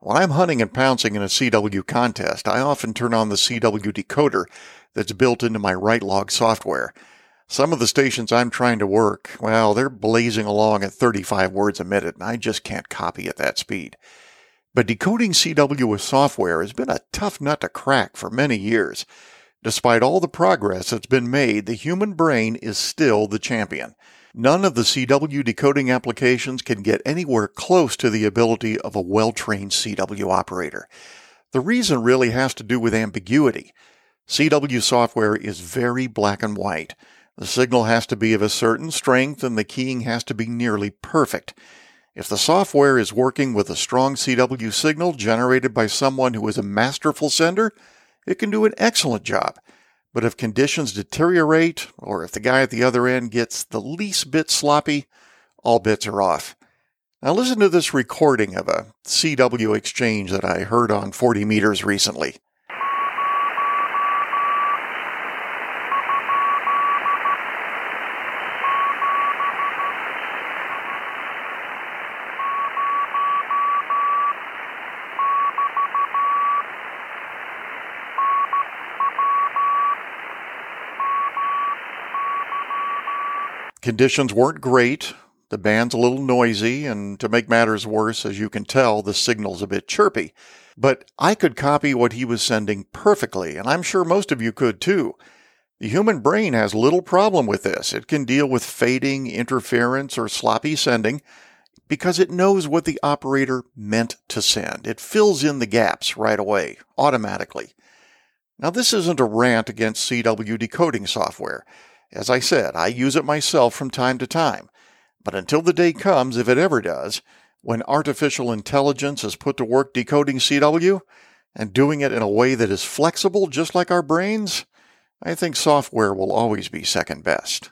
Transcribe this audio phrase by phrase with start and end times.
[0.00, 3.92] When I'm hunting and pouncing in a CW contest, I often turn on the CW
[3.92, 4.44] decoder
[4.94, 6.94] that's built into my WriteLog software.
[7.48, 11.78] Some of the stations I'm trying to work, well, they're blazing along at 35 words
[11.78, 13.96] a minute, and I just can't copy at that speed.
[14.74, 19.06] But decoding CW with software has been a tough nut to crack for many years.
[19.62, 23.94] Despite all the progress that's been made, the human brain is still the champion.
[24.34, 29.00] None of the CW decoding applications can get anywhere close to the ability of a
[29.00, 30.88] well trained CW operator.
[31.52, 33.72] The reason really has to do with ambiguity.
[34.28, 36.94] CW software is very black and white.
[37.38, 40.46] The signal has to be of a certain strength and the keying has to be
[40.46, 41.54] nearly perfect.
[42.14, 46.56] If the software is working with a strong CW signal generated by someone who is
[46.56, 47.74] a masterful sender,
[48.26, 49.58] it can do an excellent job.
[50.14, 54.30] But if conditions deteriorate, or if the guy at the other end gets the least
[54.30, 55.04] bit sloppy,
[55.62, 56.56] all bets are off.
[57.20, 61.84] Now listen to this recording of a CW exchange that I heard on 40 meters
[61.84, 62.36] recently.
[83.86, 85.14] Conditions weren't great.
[85.50, 89.14] The band's a little noisy, and to make matters worse, as you can tell, the
[89.14, 90.34] signal's a bit chirpy.
[90.76, 94.50] But I could copy what he was sending perfectly, and I'm sure most of you
[94.50, 95.14] could too.
[95.78, 97.92] The human brain has little problem with this.
[97.92, 101.22] It can deal with fading, interference, or sloppy sending
[101.86, 104.88] because it knows what the operator meant to send.
[104.88, 107.74] It fills in the gaps right away, automatically.
[108.58, 111.64] Now, this isn't a rant against CW decoding software.
[112.12, 114.68] As I said, I use it myself from time to time.
[115.24, 117.20] But until the day comes, if it ever does,
[117.62, 121.00] when artificial intelligence is put to work decoding CW
[121.54, 124.66] and doing it in a way that is flexible just like our brains,
[125.22, 127.70] I think software will always be second best.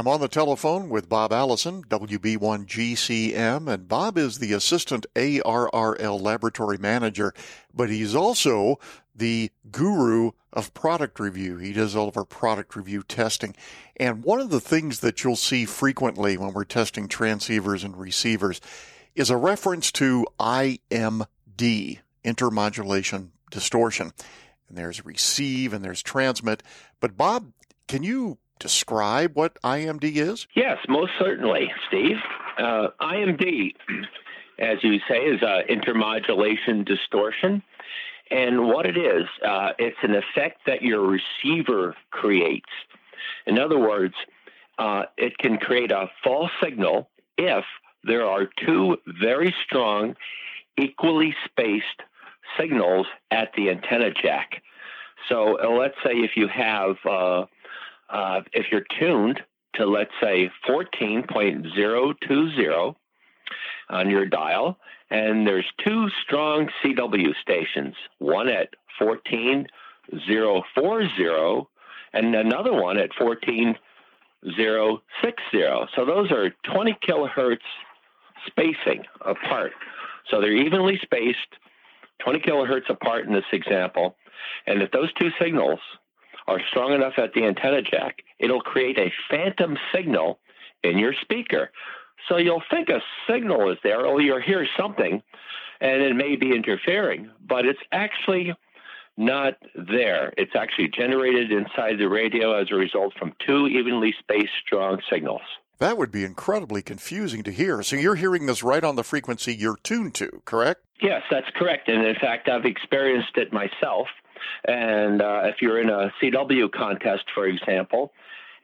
[0.00, 6.78] I'm on the telephone with Bob Allison, WB1GCM, and Bob is the assistant ARRL laboratory
[6.78, 7.34] manager,
[7.74, 8.78] but he's also
[9.14, 11.58] the guru of product review.
[11.58, 13.54] He does all of our product review testing.
[13.98, 18.62] And one of the things that you'll see frequently when we're testing transceivers and receivers
[19.14, 24.12] is a reference to IMD, intermodulation distortion.
[24.66, 26.62] And there's receive and there's transmit.
[27.00, 27.52] But Bob,
[27.86, 30.46] can you describe what IMD is?
[30.54, 32.18] Yes, most certainly, Steve.
[32.56, 33.74] Uh, IMD,
[34.58, 37.62] as you say, is uh, intermodulation distortion.
[38.30, 42.70] And what it is, uh, it's an effect that your receiver creates.
[43.46, 44.14] In other words,
[44.78, 47.64] uh, it can create a false signal if
[48.04, 50.14] there are two very strong,
[50.78, 52.02] equally spaced
[52.58, 54.62] signals at the antenna jack.
[55.28, 56.96] So uh, let's say if you have
[58.10, 59.40] uh, if you're tuned
[59.74, 62.94] to, let's say, 14.020
[63.90, 64.76] on your dial,
[65.10, 71.66] and there's two strong CW stations, one at 14.040
[72.12, 73.76] and another one at 14.060.
[75.94, 77.58] So those are 20 kilohertz
[78.46, 79.70] spacing apart.
[80.30, 81.38] So they're evenly spaced,
[82.20, 84.16] 20 kilohertz apart in this example.
[84.66, 85.78] And if those two signals
[86.50, 90.40] are strong enough at the antenna jack, it'll create a phantom signal
[90.82, 91.70] in your speaker.
[92.28, 95.22] So you'll think a signal is there, or you'll hear something,
[95.80, 98.52] and it may be interfering, but it's actually
[99.16, 100.32] not there.
[100.36, 105.42] It's actually generated inside the radio as a result from two evenly spaced strong signals.
[105.78, 107.82] That would be incredibly confusing to hear.
[107.82, 110.82] So you're hearing this right on the frequency you're tuned to, correct?
[111.00, 111.88] Yes, that's correct.
[111.88, 114.08] And in fact, I've experienced it myself.
[114.64, 118.12] And uh, if you're in a CW contest, for example,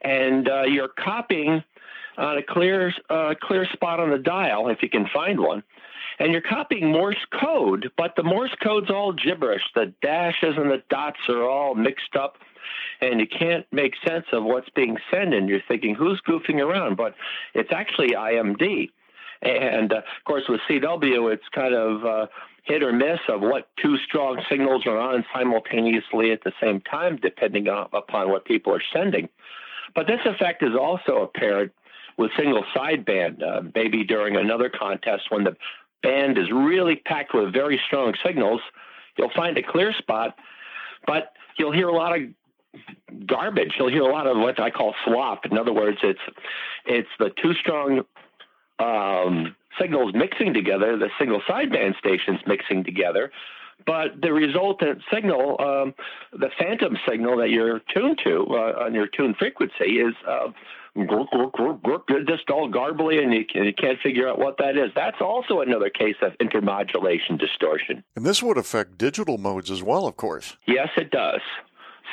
[0.01, 1.63] and uh, you're copying
[2.17, 5.63] on a clear uh, clear spot on the dial if you can find one.
[6.19, 9.61] And you're copying Morse code, but the Morse code's all gibberish.
[9.75, 12.37] The dashes and the dots are all mixed up
[13.01, 16.97] and you can't make sense of what's being sent and you're thinking who's goofing around
[16.97, 17.15] but
[17.53, 18.89] it's actually imd
[19.41, 22.27] and uh, of course with cw it's kind of uh,
[22.67, 27.17] hit or miss of what two strong signals are on simultaneously at the same time
[27.21, 29.29] depending on, upon what people are sending
[29.95, 31.71] but this effect is also apparent
[32.17, 35.55] with single sideband uh, maybe during another contest when the
[36.03, 38.61] band is really packed with very strong signals
[39.17, 40.35] you'll find a clear spot
[41.05, 42.27] but you'll hear a lot of
[43.25, 43.73] garbage.
[43.77, 45.45] You'll hear a lot of what I call slop.
[45.45, 46.19] In other words, it's
[46.85, 48.03] it's the two strong
[48.79, 53.31] um, signals mixing together, the single sideband stations mixing together,
[53.85, 55.93] but the resultant signal, um,
[56.33, 60.47] the phantom signal that you're tuned to uh, on your tuned frequency, is uh,
[62.27, 64.91] just all garbly, and you, can, you can't figure out what that is.
[64.95, 68.03] That's also another case of intermodulation distortion.
[68.15, 70.57] And this would affect digital modes as well, of course.
[70.65, 71.41] Yes, it does.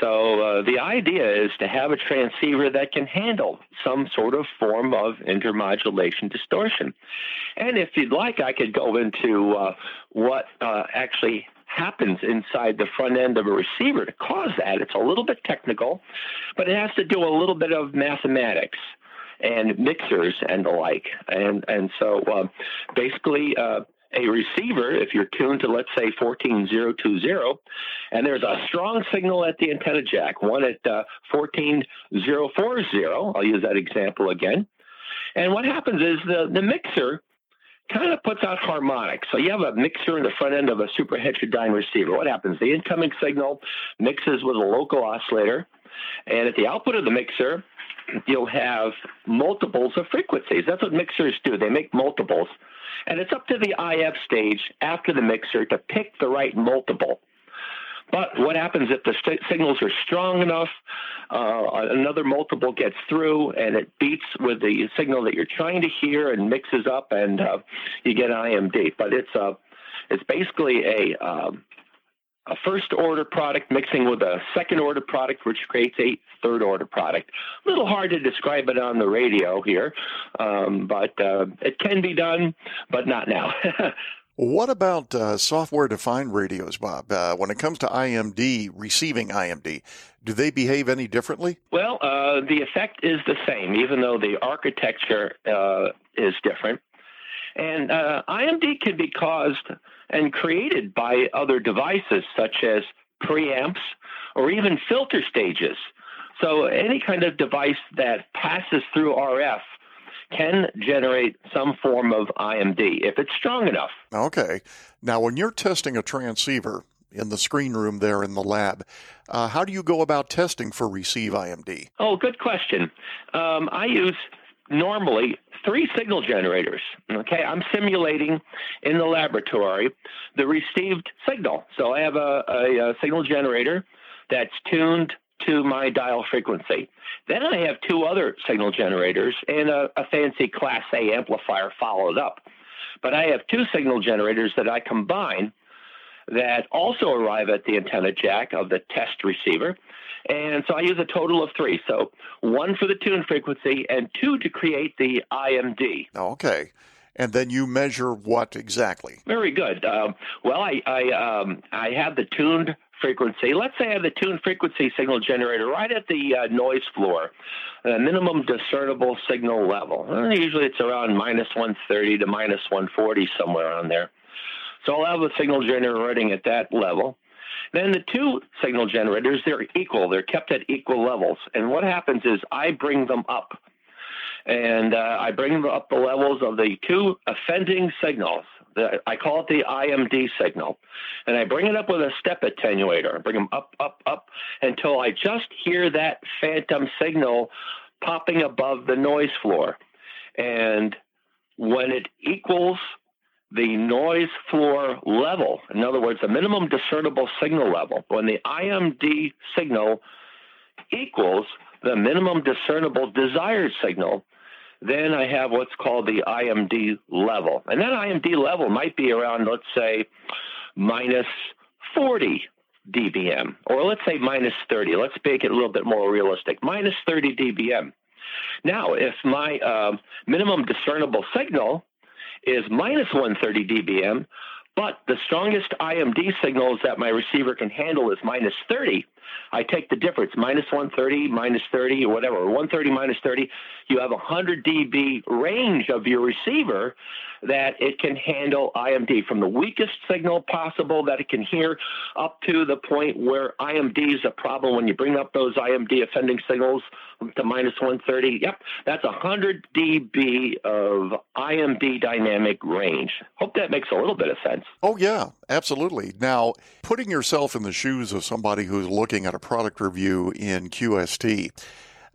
[0.00, 4.46] So uh, the idea is to have a transceiver that can handle some sort of
[4.58, 6.94] form of intermodulation distortion.
[7.56, 9.74] And if you'd like, I could go into uh,
[10.10, 14.80] what uh, actually happens inside the front end of a receiver to cause that.
[14.80, 16.00] It's a little bit technical,
[16.56, 18.78] but it has to do a little bit of mathematics
[19.40, 21.06] and mixers and the like.
[21.28, 22.48] And and so uh,
[22.94, 23.80] basically, uh,
[24.16, 27.60] a receiver, if you're tuned to, let's say, 14020,
[28.12, 33.04] and there's a strong signal at the antenna jack, one at uh, 14040,
[33.36, 34.66] I'll use that example again.
[35.36, 37.22] And what happens is the, the mixer
[37.92, 39.28] kind of puts out harmonics.
[39.30, 42.16] So you have a mixer in the front end of a super heterodyne receiver.
[42.16, 42.58] What happens?
[42.60, 43.60] The incoming signal
[43.98, 45.66] mixes with a local oscillator,
[46.26, 47.64] and at the output of the mixer,
[48.26, 48.92] you'll have
[49.26, 50.64] multiples of frequencies.
[50.66, 51.56] That's what mixers do.
[51.56, 52.48] They make multiples.
[53.06, 57.20] And it's up to the IF stage after the mixer to pick the right multiple.
[58.10, 60.68] But what happens if the st- signals are strong enough?
[61.30, 65.88] Uh, another multiple gets through and it beats with the signal that you're trying to
[66.00, 67.58] hear and mixes up, and uh,
[68.04, 68.92] you get IMD.
[68.96, 69.54] But it's a, uh,
[70.10, 71.64] it's basically a um,
[72.46, 76.84] a first order product mixing with a second order product, which creates a third order
[76.84, 77.30] product.
[77.64, 79.94] A little hard to describe it on the radio here,
[80.38, 82.54] um, but uh, it can be done,
[82.90, 83.52] but not now.
[84.36, 87.10] what about uh, software defined radios, Bob?
[87.10, 89.82] Uh, when it comes to IMD, receiving IMD,
[90.22, 91.58] do they behave any differently?
[91.72, 96.80] Well, uh, the effect is the same, even though the architecture uh, is different.
[97.56, 99.68] And uh, IMD can be caused
[100.10, 102.82] and created by other devices such as
[103.22, 103.80] preamps
[104.36, 105.76] or even filter stages.
[106.40, 109.60] So any kind of device that passes through RF
[110.36, 113.90] can generate some form of IMD if it's strong enough.
[114.12, 114.60] Okay.
[115.02, 118.84] Now, when you're testing a transceiver in the screen room there in the lab,
[119.28, 121.88] uh, how do you go about testing for receive IMD?
[122.00, 122.90] Oh, good question.
[123.32, 124.16] Um, I use
[124.70, 126.80] normally three signal generators.
[127.10, 128.40] Okay, I'm simulating
[128.82, 129.90] in the laboratory
[130.36, 131.64] the received signal.
[131.76, 133.84] So I have a, a, a signal generator
[134.30, 135.12] that's tuned
[135.46, 136.88] to my dial frequency.
[137.28, 142.18] Then I have two other signal generators and a, a fancy Class A amplifier followed
[142.18, 142.40] up.
[143.02, 145.52] But I have two signal generators that I combine
[146.28, 149.76] that also arrive at the antenna jack of the test receiver.
[150.28, 151.80] And so I use a total of three.
[151.86, 156.08] So one for the tune frequency and two to create the IMD.
[156.16, 156.72] Okay.
[157.16, 159.20] And then you measure what exactly?
[159.26, 159.84] Very good.
[159.84, 163.54] Um, well, I I, um, I have the tuned frequency.
[163.54, 167.30] Let's say I have the tuned frequency signal generator right at the uh, noise floor,
[167.84, 170.06] a minimum discernible signal level.
[170.08, 174.10] Uh, usually it's around minus 130 to minus 140, somewhere on there.
[174.86, 177.16] So I'll have the signal generator running at that level.
[177.74, 180.08] Then the two signal generators, they're equal.
[180.08, 181.38] They're kept at equal levels.
[181.54, 183.58] And what happens is I bring them up.
[184.46, 188.44] And uh, I bring up the levels of the two offending signals.
[188.76, 190.78] The, I call it the IMD signal.
[191.26, 193.16] And I bring it up with a step attenuator.
[193.16, 194.28] I bring them up, up, up
[194.62, 197.50] until I just hear that phantom signal
[198.04, 199.78] popping above the noise floor.
[200.38, 200.94] And
[201.56, 202.78] when it equals
[203.54, 209.32] the noise floor level, in other words, the minimum discernible signal level, when the IMD
[209.56, 210.00] signal
[210.92, 211.46] equals
[211.82, 214.24] the minimum discernible desired signal,
[214.82, 217.62] then I have what's called the IMD level.
[217.66, 220.06] And that IMD level might be around, let's say,
[220.74, 221.26] minus
[221.94, 222.42] 40
[222.90, 224.96] dBm, or let's say minus 30.
[224.96, 227.92] Let's make it a little bit more realistic, minus 30 dBm.
[228.64, 229.92] Now, if my uh,
[230.26, 231.84] minimum discernible signal
[232.46, 234.26] is minus 130 dBm,
[234.76, 239.04] but the strongest IMD signals that my receiver can handle is minus 30,
[239.52, 243.48] I take the difference, minus 130, minus 30, or whatever, 130 minus 30.
[243.88, 246.94] You have a 100 dB range of your receiver
[247.46, 251.78] that it can handle IMD from the weakest signal possible that it can hear
[252.16, 256.02] up to the point where IMD is a problem when you bring up those IMD
[256.02, 256.82] offending signals
[257.36, 258.38] to minus 130.
[258.42, 263.12] Yep, that's 100 dB of IMD dynamic range.
[263.34, 264.64] Hope that makes a little bit of sense.
[264.82, 266.14] Oh, yeah, absolutely.
[266.20, 270.68] Now, putting yourself in the shoes of somebody who's looking at a product review in
[270.68, 271.50] QST,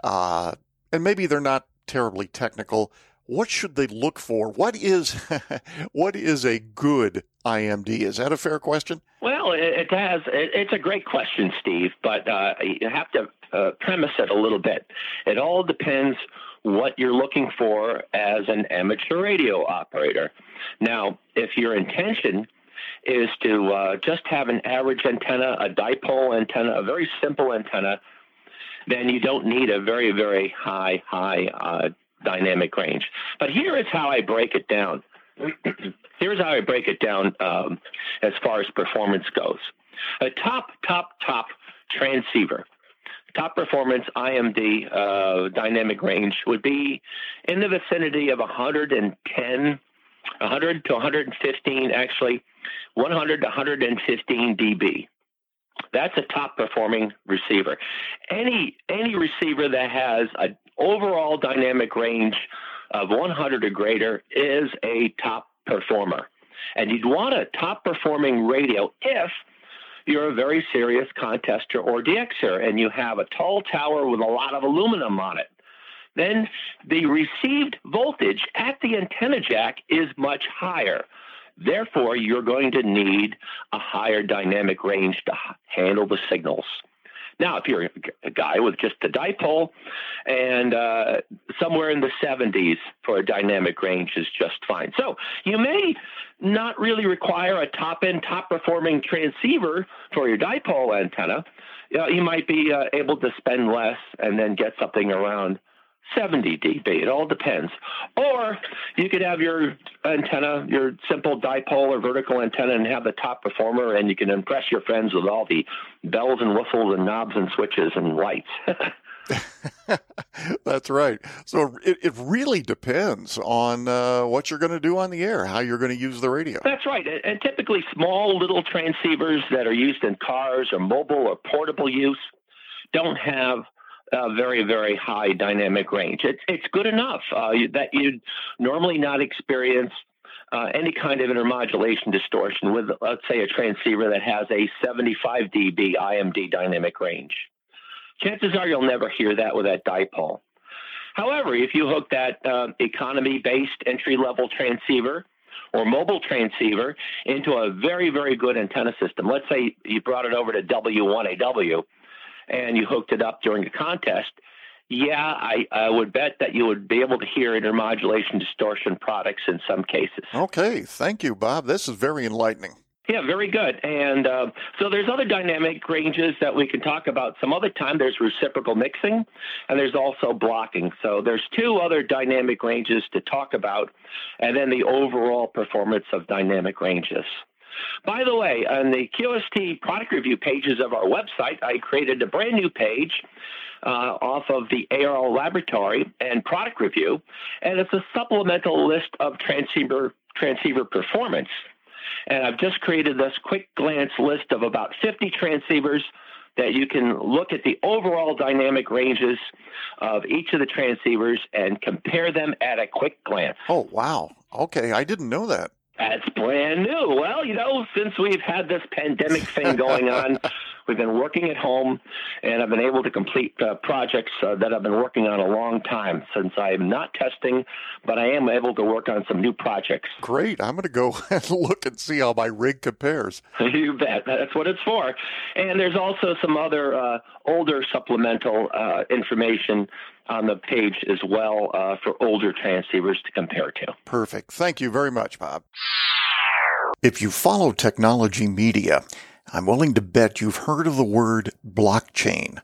[0.04, 0.54] uh,
[0.92, 2.92] and maybe they're not terribly technical.
[3.26, 4.50] What should they look for?
[4.50, 5.16] What is
[5.92, 8.02] what is a good IMD?
[8.02, 9.02] Is that a fair question?
[9.22, 10.22] Well, it, has.
[10.28, 11.92] It, it's a great question, Steve.
[12.04, 14.86] But uh, you have to uh, premise it a little bit.
[15.26, 16.18] It all depends
[16.64, 20.32] what you're looking for as an amateur radio operator.
[20.82, 22.48] Now, if your intention
[23.04, 28.00] is to uh, just have an average antenna, a dipole antenna, a very simple antenna,
[28.88, 31.90] then you don't need a very, very high, high uh,
[32.24, 33.06] dynamic range.
[33.40, 35.04] But here is how I break it down.
[36.20, 37.80] Here's how I break it down um,
[38.22, 39.60] as far as performance goes.
[40.22, 41.48] A top, top, top
[41.92, 42.66] transceiver,
[43.36, 47.02] top performance IMD uh, dynamic range would be
[47.48, 49.80] in the vicinity of 110,
[50.40, 52.44] 100 to 115, actually
[52.96, 55.08] 100 to 115 dB.
[55.94, 57.78] That's a top performing receiver.
[58.30, 62.36] Any any receiver that has an overall dynamic range
[62.92, 66.28] of 100 or greater is a top performer.
[66.76, 69.32] And you'd want a top performing radio if
[70.06, 74.24] you're a very serious contester or DXer and you have a tall tower with a
[74.24, 75.48] lot of aluminum on it.
[76.20, 76.50] Then
[76.86, 81.06] the received voltage at the antenna jack is much higher.
[81.58, 83.38] Therefore, you're going to need
[83.72, 85.34] a higher dynamic range to
[85.68, 86.66] handle the signals.
[87.40, 87.90] Now, if you're
[88.24, 89.70] a guy with just a dipole
[90.26, 91.22] and uh,
[91.58, 94.92] somewhere in the 70s for a dynamic range is just fine.
[94.98, 95.96] So you may
[96.42, 101.46] not really require a top end, top performing transceiver for your dipole antenna.
[101.90, 105.60] You, know, you might be uh, able to spend less and then get something around
[106.16, 106.88] 70 dB.
[106.88, 107.72] It all depends.
[108.18, 108.58] Or
[108.98, 113.42] you could have your antenna, your simple dipole or vertical antenna, and have the top
[113.42, 115.66] performer, and you can impress your friends with all the
[116.04, 118.48] bells and whistles and knobs and switches and lights.
[120.66, 121.20] That's right.
[121.46, 125.46] So it, it really depends on uh, what you're going to do on the air,
[125.46, 126.60] how you're going to use the radio.
[126.64, 127.06] That's right.
[127.24, 132.20] And typically, small little transceivers that are used in cars or mobile or portable use
[132.94, 133.60] don't have
[134.12, 136.22] uh, very, very high dynamic range.
[136.24, 138.22] It's it's good enough uh, that you'd
[138.60, 139.92] normally not experience
[140.52, 145.44] uh, any kind of intermodulation distortion with, let's say, a transceiver that has a 75
[145.56, 147.34] dB IMD dynamic range.
[148.22, 150.40] Chances are you'll never hear that with that dipole.
[151.14, 155.26] However, if you hook that uh, economy-based entry-level transceiver
[155.74, 160.34] or mobile transceiver into a very, very good antenna system, let's say you brought it
[160.34, 161.84] over to W1AW
[162.50, 164.32] and you hooked it up during a contest,
[164.90, 169.44] yeah, I, I would bet that you would be able to hear intermodulation distortion products
[169.48, 170.26] in some cases.
[170.34, 171.68] Okay, thank you, Bob.
[171.68, 172.74] This is very enlightening.
[173.08, 173.84] Yeah, very good.
[173.84, 177.98] And uh, so there's other dynamic ranges that we can talk about some other time.
[177.98, 179.26] There's reciprocal mixing,
[179.68, 180.92] and there's also blocking.
[181.02, 183.90] So there's two other dynamic ranges to talk about,
[184.40, 187.26] and then the overall performance of dynamic ranges.
[188.06, 192.28] By the way, on the QST product review pages of our website, I created a
[192.28, 193.12] brand new page
[193.86, 197.22] uh, off of the ARRL laboratory and product review,
[197.62, 201.50] and it's a supplemental list of transceiver transceiver performance.
[202.28, 206.02] And I've just created this quick glance list of about 50 transceivers
[206.58, 209.38] that you can look at the overall dynamic ranges
[210.00, 213.58] of each of the transceivers and compare them at a quick glance.
[213.70, 214.30] Oh, wow.
[214.54, 215.72] Okay, I didn't know that.
[216.00, 217.16] That's brand new.
[217.20, 220.40] Well, you know, since we've had this pandemic thing going on,
[220.90, 222.00] we've been working at home,
[222.44, 225.48] and I've been able to complete uh, projects uh, that I've been working on a
[225.48, 226.24] long time.
[226.36, 227.64] Since I'm not testing,
[228.06, 230.10] but I am able to work on some new projects.
[230.20, 230.60] Great.
[230.62, 233.42] I'm going to go and look and see how my rig compares.
[233.60, 234.24] you bet.
[234.26, 235.14] That's what it's for.
[235.56, 239.88] And there's also some other uh, older supplemental uh, information
[240.28, 243.94] on the page as well uh, for older transceivers to compare to.
[244.06, 244.52] Perfect.
[244.52, 245.64] Thank you very much, Bob.
[247.02, 249.04] If you follow technology media,
[249.52, 252.62] I'm willing to bet you've heard of the word blockchain.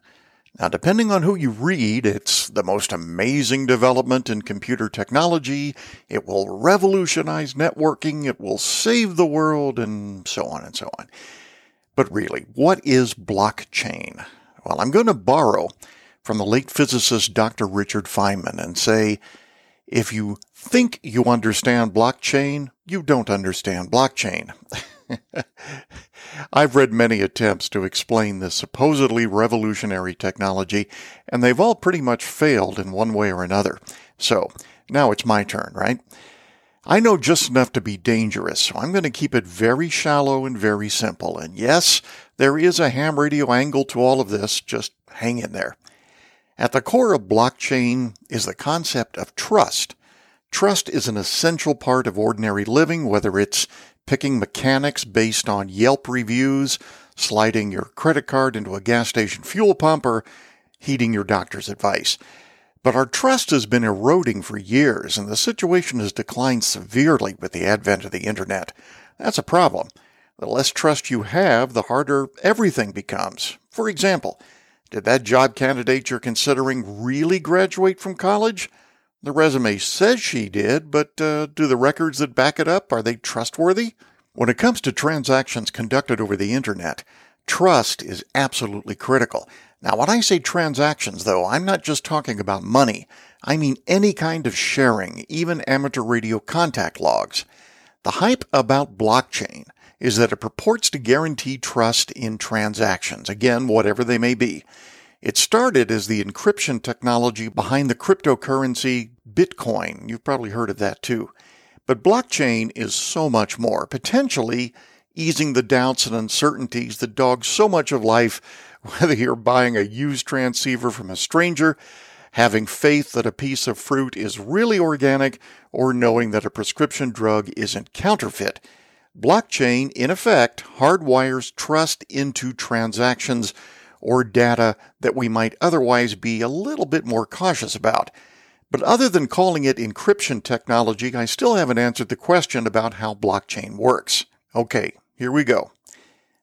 [0.60, 5.76] Now, depending on who you read, it's the most amazing development in computer technology.
[6.08, 8.26] It will revolutionize networking.
[8.26, 11.10] It will save the world, and so on and so on.
[11.96, 14.26] But really, what is blockchain?
[14.66, 15.70] Well, I'm going to borrow
[16.24, 17.68] from the late physicist Dr.
[17.68, 19.20] Richard Feynman and say,
[19.88, 24.54] if you think you understand blockchain, you don't understand blockchain.
[26.54, 30.88] I've read many attempts to explain this supposedly revolutionary technology,
[31.30, 33.80] and they've all pretty much failed in one way or another.
[34.18, 34.52] So,
[34.90, 36.00] now it's my turn, right?
[36.86, 40.46] I know just enough to be dangerous, so I'm going to keep it very shallow
[40.46, 41.38] and very simple.
[41.38, 42.02] And yes,
[42.38, 45.78] there is a ham radio angle to all of this, just hang in there.
[46.58, 49.96] At the core of blockchain is the concept of trust.
[50.52, 53.68] Trust is an essential part of ordinary living, whether it's
[54.06, 56.80] picking mechanics based on Yelp reviews,
[57.16, 60.24] sliding your credit card into a gas station fuel pump, or
[60.80, 62.18] heeding your doctor's advice.
[62.84, 67.52] But our trust has been eroding for years, and the situation has declined severely with
[67.52, 68.74] the advent of the internet.
[69.18, 69.88] That's a problem.
[70.38, 73.58] The less trust you have, the harder everything becomes.
[73.72, 74.40] For example,
[74.92, 78.70] did that job candidate you're considering really graduate from college?
[79.26, 83.02] The resume says she did, but uh, do the records that back it up, are
[83.02, 83.96] they trustworthy?
[84.34, 87.04] When it comes to transactions conducted over the internet,
[87.48, 89.50] trust is absolutely critical.
[89.82, 93.08] Now, when I say transactions, though, I'm not just talking about money.
[93.44, 97.46] I mean any kind of sharing, even amateur radio contact logs.
[98.04, 99.64] The hype about blockchain
[100.00, 104.64] is that it purports to guarantee trust in transactions, again, whatever they may be.
[105.20, 110.10] It started as the encryption technology behind the cryptocurrency Bitcoin.
[110.10, 111.32] You've probably heard of that too.
[111.86, 114.74] But blockchain is so much more, potentially
[115.14, 118.42] easing the doubts and uncertainties that dog so much of life,
[118.82, 121.78] whether you're buying a used transceiver from a stranger,
[122.32, 125.40] having faith that a piece of fruit is really organic,
[125.72, 128.60] or knowing that a prescription drug isn't counterfeit.
[129.18, 133.54] Blockchain, in effect, hardwires trust into transactions
[134.02, 138.12] or data that we might otherwise be a little bit more cautious about.
[138.76, 143.14] But other than calling it encryption technology, I still haven't answered the question about how
[143.14, 144.26] blockchain works.
[144.54, 145.72] Okay, here we go.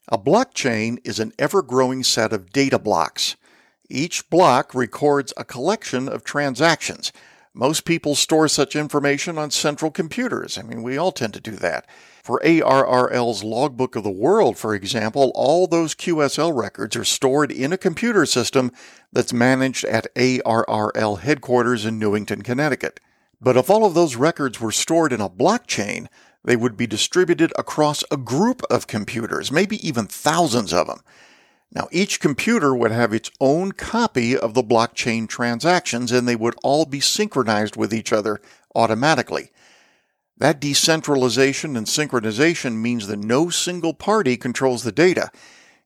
[0.09, 3.37] A blockchain is an ever growing set of data blocks.
[3.91, 7.13] Each block records a collection of transactions.
[7.53, 10.57] Most people store such information on central computers.
[10.57, 11.87] I mean, we all tend to do that.
[12.23, 17.73] For ARRL's Logbook of the World, for example, all those QSL records are stored in
[17.73, 18.71] a computer system
[19.13, 23.01] that's managed at ARRL headquarters in Newington, Connecticut.
[23.41, 26.07] But if all of those records were stored in a blockchain,
[26.45, 31.01] they would be distributed across a group of computers, maybe even thousands of them.
[31.73, 36.55] Now, each computer would have its own copy of the blockchain transactions, and they would
[36.63, 38.41] all be synchronized with each other
[38.77, 39.51] automatically.
[40.43, 45.31] That decentralization and synchronization means that no single party controls the data.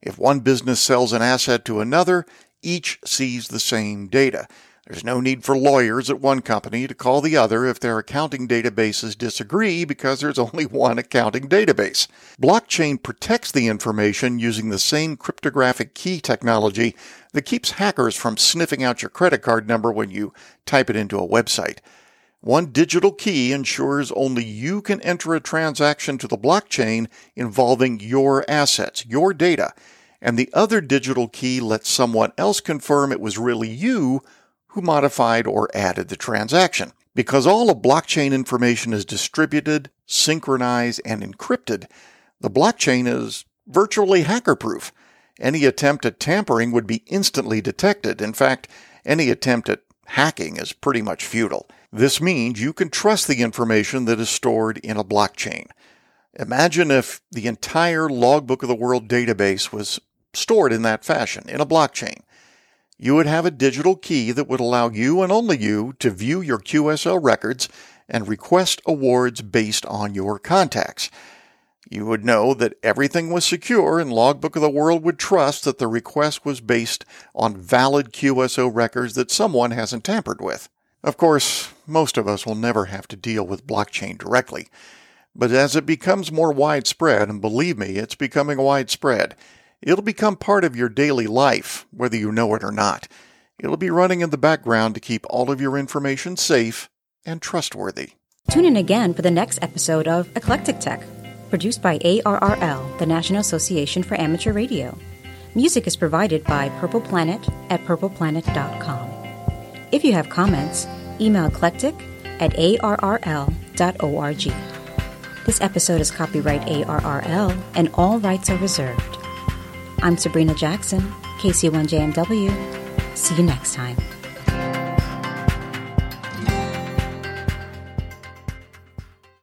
[0.00, 2.24] If one business sells an asset to another,
[2.62, 4.48] each sees the same data.
[4.86, 8.48] There's no need for lawyers at one company to call the other if their accounting
[8.48, 12.08] databases disagree because there's only one accounting database.
[12.40, 16.96] Blockchain protects the information using the same cryptographic key technology
[17.34, 20.32] that keeps hackers from sniffing out your credit card number when you
[20.64, 21.80] type it into a website.
[22.46, 28.44] One digital key ensures only you can enter a transaction to the blockchain involving your
[28.48, 29.72] assets, your data,
[30.22, 34.22] and the other digital key lets someone else confirm it was really you
[34.68, 36.92] who modified or added the transaction.
[37.16, 41.90] Because all of blockchain information is distributed, synchronized, and encrypted,
[42.40, 44.92] the blockchain is virtually hacker proof.
[45.40, 48.22] Any attempt at tampering would be instantly detected.
[48.22, 48.68] In fact,
[49.04, 51.68] any attempt at hacking is pretty much futile.
[51.96, 55.68] This means you can trust the information that is stored in a blockchain.
[56.38, 59.98] Imagine if the entire Logbook of the World database was
[60.34, 62.18] stored in that fashion, in a blockchain.
[62.98, 66.42] You would have a digital key that would allow you and only you to view
[66.42, 67.66] your QSL records
[68.10, 71.10] and request awards based on your contacts.
[71.90, 75.78] You would know that everything was secure and Logbook of the World would trust that
[75.78, 80.68] the request was based on valid QSO records that someone hasn't tampered with.
[81.06, 84.66] Of course, most of us will never have to deal with blockchain directly,
[85.36, 89.36] but as it becomes more widespread, and believe me, it's becoming widespread,
[89.80, 93.06] it'll become part of your daily life, whether you know it or not.
[93.60, 96.90] It'll be running in the background to keep all of your information safe
[97.24, 98.14] and trustworthy.
[98.50, 101.04] Tune in again for the next episode of Eclectic Tech,
[101.50, 104.98] produced by ARRL, the National Association for Amateur Radio.
[105.54, 109.15] Music is provided by Purple Planet at purpleplanet.com.
[109.96, 110.86] If you have comments,
[111.22, 111.94] email eclectic
[112.38, 114.42] at arrl.org.
[115.46, 119.16] This episode is copyright ARRL and all rights are reserved.
[120.02, 121.00] I'm Sabrina Jackson,
[121.40, 123.16] KC1JMW.
[123.16, 123.96] See you next time.